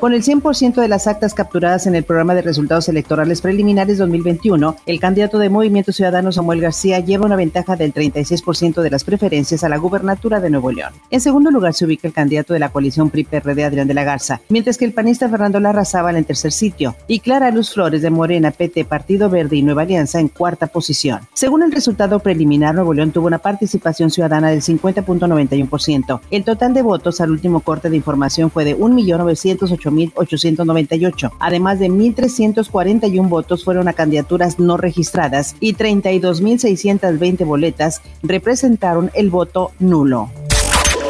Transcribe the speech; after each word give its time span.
Con 0.00 0.14
el 0.14 0.22
100% 0.22 0.80
de 0.80 0.88
las 0.88 1.06
actas 1.06 1.34
capturadas 1.34 1.86
en 1.86 1.94
el 1.94 2.04
programa 2.04 2.34
de 2.34 2.40
resultados 2.40 2.88
electorales 2.88 3.42
preliminares 3.42 3.98
2021, 3.98 4.76
el 4.86 4.98
candidato 4.98 5.38
de 5.38 5.50
Movimiento 5.50 5.92
Ciudadano 5.92 6.32
Samuel 6.32 6.62
García 6.62 7.00
lleva 7.00 7.26
una 7.26 7.36
ventaja 7.36 7.76
del 7.76 7.92
36% 7.92 8.80
de 8.80 8.88
las 8.88 9.04
preferencias 9.04 9.62
a 9.62 9.68
la 9.68 9.76
gubernatura 9.76 10.40
de 10.40 10.48
Nuevo 10.48 10.72
León. 10.72 10.94
En 11.10 11.20
segundo 11.20 11.50
lugar 11.50 11.74
se 11.74 11.84
ubica 11.84 12.08
el 12.08 12.14
candidato 12.14 12.54
de 12.54 12.60
la 12.60 12.70
coalición 12.70 13.10
PRI-PRD 13.10 13.62
Adrián 13.62 13.88
de 13.88 13.92
la 13.92 14.04
Garza, 14.04 14.40
mientras 14.48 14.78
que 14.78 14.86
el 14.86 14.94
panista 14.94 15.28
Fernando 15.28 15.60
Larrazábal 15.60 16.16
en 16.16 16.24
tercer 16.24 16.52
sitio 16.52 16.96
y 17.06 17.20
Clara 17.20 17.50
Luz 17.50 17.74
Flores 17.74 18.00
de 18.00 18.08
Morena, 18.08 18.52
PT, 18.52 18.86
Partido 18.86 19.28
Verde 19.28 19.56
y 19.56 19.62
Nueva 19.62 19.82
Alianza 19.82 20.18
en 20.18 20.28
cuarta 20.28 20.68
posición. 20.68 21.20
Según 21.34 21.62
el 21.62 21.72
resultado 21.72 22.20
preliminar, 22.20 22.74
Nuevo 22.74 22.94
León 22.94 23.12
tuvo 23.12 23.26
una 23.26 23.40
participación 23.40 24.10
ciudadana 24.10 24.48
del 24.48 24.62
50.91%. 24.62 26.20
El 26.30 26.44
total 26.44 26.72
de 26.72 26.80
votos 26.80 27.20
al 27.20 27.32
último 27.32 27.60
corte 27.60 27.90
de 27.90 27.96
información 27.96 28.50
fue 28.50 28.64
de 28.64 28.78
1.908.000 28.78 29.89
898. 30.14 31.32
Además 31.38 31.78
de 31.78 31.90
1.341 31.90 33.28
votos 33.28 33.64
fueron 33.64 33.88
a 33.88 33.92
candidaturas 33.92 34.58
no 34.58 34.76
registradas 34.76 35.56
y 35.60 35.74
32.620 35.74 37.44
boletas 37.44 38.02
representaron 38.22 39.10
el 39.14 39.30
voto 39.30 39.72
nulo. 39.78 40.30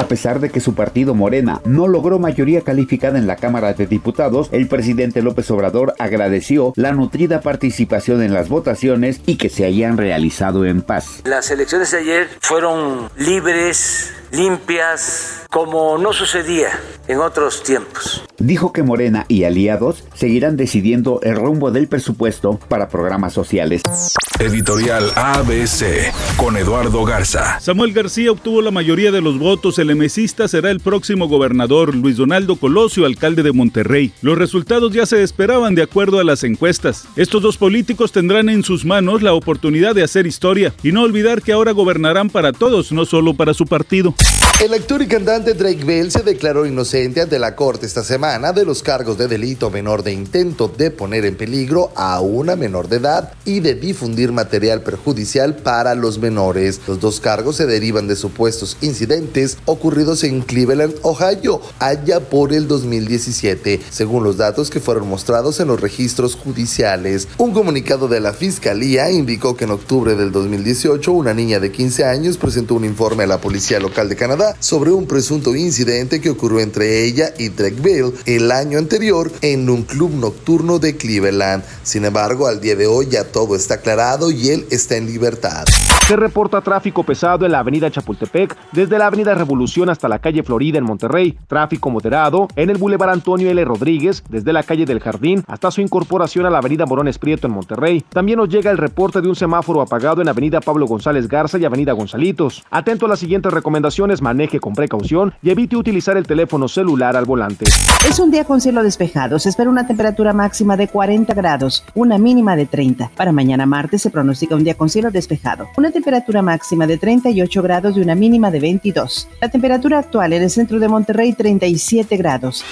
A 0.01 0.09
pesar 0.09 0.41
de 0.41 0.49
que 0.49 0.61
su 0.61 0.75
partido 0.75 1.15
Morena 1.15 1.61
no 1.67 1.87
logró 1.87 2.19
mayoría 2.19 2.63
calificada 2.63 3.19
en 3.19 3.27
la 3.27 3.37
Cámara 3.37 3.75
de 3.75 3.87
Diputados, 3.87 4.49
el 4.51 4.67
presidente 4.67 5.21
López 5.21 5.51
Obrador 5.51 5.95
agradeció 5.99 6.73
la 6.75 6.93
nutrida 6.93 7.43
participación 7.43 8.23
en 8.23 8.33
las 8.33 8.49
votaciones 8.49 9.21
y 9.27 9.37
que 9.37 9.51
se 9.51 9.67
hayan 9.67 9.99
realizado 9.99 10.65
en 10.65 10.81
paz. 10.81 11.21
Las 11.25 11.51
elecciones 11.51 11.91
de 11.91 11.99
ayer 11.99 12.29
fueron 12.41 13.11
libres, 13.19 14.11
limpias, 14.33 15.45
como 15.51 15.99
no 15.99 16.15
sucedía 16.15 16.71
en 17.07 17.19
otros 17.19 17.63
tiempos. 17.63 18.25
Dijo 18.41 18.73
que 18.73 18.83
Morena 18.83 19.27
y 19.29 19.45
aliados 19.45 20.03
seguirán 20.15 20.57
decidiendo 20.57 21.21
el 21.23 21.37
rumbo 21.37 21.71
del 21.71 21.89
presupuesto 21.89 22.59
para 22.69 22.89
programas 22.89 23.35
sociales. 23.35 23.83
Editorial 24.39 25.11
ABC 25.15 26.11
con 26.39 26.57
Eduardo 26.57 27.05
Garza. 27.05 27.61
Samuel 27.61 27.93
García 27.93 28.33
obtuvo 28.33 28.63
la 28.63 28.71
mayoría 28.71 29.13
de 29.13 29.21
los 29.21 29.39
votos. 29.39 29.79
El 29.79 29.91
emesista 29.91 30.49
será 30.49 30.71
el 30.71 30.81
próximo 30.81 31.29
gobernador. 31.29 31.95
Luis 31.95 32.17
Donaldo 32.17 32.57
Colosio, 32.57 33.05
alcalde 33.05 33.43
de 33.43 33.53
Monterrey. 33.53 34.15
Los 34.23 34.39
resultados 34.39 34.91
ya 34.95 35.05
se 35.05 35.23
esperaban 35.23 35.75
de 35.75 35.83
acuerdo 35.83 36.19
a 36.19 36.25
las 36.25 36.43
encuestas. 36.43 37.05
Estos 37.17 37.43
dos 37.43 37.59
políticos 37.59 38.11
tendrán 38.11 38.49
en 38.49 38.63
sus 38.65 38.87
manos 38.87 39.21
la 39.21 39.35
oportunidad 39.35 39.95
de 39.95 40.03
hacer 40.03 40.27
historia 40.27 40.73
y 40.83 40.93
no 40.93 41.03
olvidar 41.03 41.43
que 41.43 41.53
ahora 41.53 41.73
gobernarán 41.73 42.31
para 42.31 42.55
todos, 42.55 42.91
no 42.91 43.05
solo 43.05 43.35
para 43.35 43.53
su 43.53 43.67
partido. 43.67 44.15
El 44.65 44.73
actor 44.73 45.03
y 45.03 45.07
cantante 45.07 45.53
Drake 45.55 45.85
Bell 45.85 46.11
se 46.11 46.23
declaró 46.23 46.65
inocente 46.65 47.21
ante 47.21 47.39
la 47.39 47.57
corte 47.57 47.87
esta 47.87 48.05
semana 48.05 48.30
de 48.31 48.65
los 48.65 48.85
cargos 48.85 49.19
de 49.19 49.27
delito 49.27 49.71
menor 49.71 50.05
de 50.05 50.13
intento 50.13 50.69
de 50.69 50.93
poner 50.93 51.25
en 51.25 51.35
peligro 51.35 51.91
a 51.97 52.21
una 52.21 52.55
menor 52.55 52.89
de 52.89 52.99
edad 52.99 53.33
y 53.45 53.59
de 53.59 53.75
difundir 53.75 54.31
material 54.31 54.83
perjudicial 54.83 55.57
para 55.57 55.97
los 55.97 56.21
menores. 56.21 56.81
Los 56.87 57.01
dos 57.01 57.19
cargos 57.19 57.57
se 57.57 57.67
derivan 57.67 58.07
de 58.07 58.15
supuestos 58.15 58.77
incidentes 58.83 59.59
ocurridos 59.65 60.23
en 60.23 60.43
Cleveland, 60.43 60.95
Ohio, 61.03 61.61
allá 61.81 62.21
por 62.21 62.53
el 62.53 62.69
2017, 62.69 63.81
según 63.91 64.23
los 64.23 64.37
datos 64.37 64.71
que 64.71 64.79
fueron 64.79 65.09
mostrados 65.09 65.59
en 65.59 65.67
los 65.67 65.81
registros 65.81 66.37
judiciales. 66.37 67.27
Un 67.37 67.53
comunicado 67.53 68.07
de 68.07 68.21
la 68.21 68.33
Fiscalía 68.33 69.11
indicó 69.11 69.57
que 69.57 69.65
en 69.65 69.73
octubre 69.73 70.15
del 70.15 70.31
2018 70.31 71.11
una 71.11 71.35
niña 71.35 71.59
de 71.59 71.73
15 71.73 72.05
años 72.05 72.39
presentó 72.39 72.77
un 72.77 72.85
informe 72.85 73.25
a 73.25 73.27
la 73.27 73.41
policía 73.41 73.81
local 73.81 74.09
de 74.09 74.15
Canadá 74.15 74.55
sobre 74.61 74.93
un 74.93 75.07
presunto 75.09 75.57
incidente 75.57 76.21
que 76.21 76.31
ocurrió 76.31 76.61
entre 76.61 77.05
ella 77.05 77.35
y 77.37 77.49
Drake 77.49 77.81
Bell 77.83 78.15
el 78.27 78.51
año 78.51 78.79
anterior 78.79 79.31
en 79.43 79.69
un 79.69 79.83
club 79.83 80.13
nocturno 80.15 80.79
de 80.79 80.97
Cleveland. 80.97 81.65
Sin 81.83 82.05
embargo, 82.05 82.47
al 82.47 82.61
día 82.61 82.77
de 82.77 82.87
hoy 82.87 83.09
ya 83.11 83.25
todo 83.25 83.57
está 83.57 83.75
aclarado 83.75 84.31
y 84.31 84.51
él 84.51 84.67
está 84.71 84.97
en 84.97 85.07
libertad. 85.07 85.67
Se 86.07 86.17
reporta 86.17 86.61
tráfico 86.61 87.05
pesado 87.05 87.47
en 87.47 87.53
la 87.53 87.61
avenida 87.61 87.91
Chapultepec, 87.91 88.57
desde 88.73 88.99
la 88.99 89.07
avenida 89.07 89.35
Revolución 89.35 89.91
hasta 89.91 90.09
la 90.09 90.19
calle 90.19 90.43
Florida 90.43 90.79
en 90.79 90.85
Monterrey. 90.85 91.39
Tráfico 91.47 91.89
moderado 91.89 92.49
en 92.57 92.71
el 92.71 92.79
Boulevard 92.79 93.11
Antonio 93.11 93.49
L. 93.49 93.65
Rodríguez, 93.65 94.25
desde 94.29 94.53
la 94.53 94.63
calle 94.63 94.87
del 94.87 95.01
Jardín 95.01 95.45
hasta 95.47 95.71
su 95.71 95.81
incorporación 95.81 96.47
a 96.47 96.51
la 96.51 96.59
avenida 96.59 96.87
Morones 96.87 97.19
Prieto 97.19 97.47
en 97.47 97.53
Monterrey. 97.53 98.05
También 98.09 98.39
nos 98.39 98.49
llega 98.49 98.71
el 98.71 98.79
reporte 98.79 99.21
de 99.21 99.29
un 99.29 99.37
semáforo 99.37 99.81
apagado 99.81 100.21
en 100.21 100.29
avenida 100.29 100.61
Pablo 100.61 100.87
González 100.87 101.29
Garza 101.29 101.59
y 101.59 101.65
avenida 101.65 101.93
Gonzalitos. 101.93 102.65
Atento 102.71 103.07
a 103.07 103.09
las 103.09 103.21
siguientes 103.21 103.53
recomendaciones, 103.53 104.21
maneje 104.21 104.59
con 104.59 104.75
precaución 104.75 105.33
y 105.43 105.51
evite 105.51 105.77
utilizar 105.77 106.17
el 106.17 106.27
teléfono 106.27 106.69
celular 106.69 107.17
al 107.17 107.25
volante. 107.25 107.67
Es 108.11 108.19
un 108.19 108.33
día 108.33 108.43
con 108.43 108.61
cielo 108.61 108.83
despejado. 108.83 109.39
Se 109.39 109.49
espera 109.49 109.71
una 109.71 109.87
temperatura 109.87 110.33
máxima 110.33 110.77
de 110.77 110.89
40 110.89 111.33
grados, 111.33 111.85
una 111.95 112.19
mínima 112.19 112.57
de 112.57 112.67
30. 112.67 113.13
Para 113.15 113.31
mañana 113.31 113.67
martes 113.67 114.03
se 114.03 114.11
pronostica 114.11 114.57
un 114.57 114.65
día 114.65 114.75
con 114.75 114.91
cielo 114.91 115.13
despejado. 115.13 115.69
Una 115.77 115.93
temperatura 115.93 116.43
máxima 116.43 116.89
de 116.89 116.99
38 116.99 117.63
grados 117.63 117.97
y 117.97 118.01
una 118.01 118.17
mínima 118.17 118.51
de 118.51 118.59
22. 118.59 119.29
La 119.41 119.49
temperatura 119.49 120.01
actual 120.01 120.33
en 120.33 120.43
el 120.43 120.51
centro 120.51 120.81
de 120.81 120.89
Monterrey 120.89 121.35
37 121.35 122.17
grados. 122.17 122.65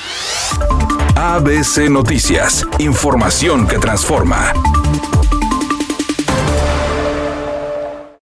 ABC 1.14 1.88
Noticias. 1.88 2.66
Información 2.80 3.68
que 3.68 3.78
transforma. 3.78 4.52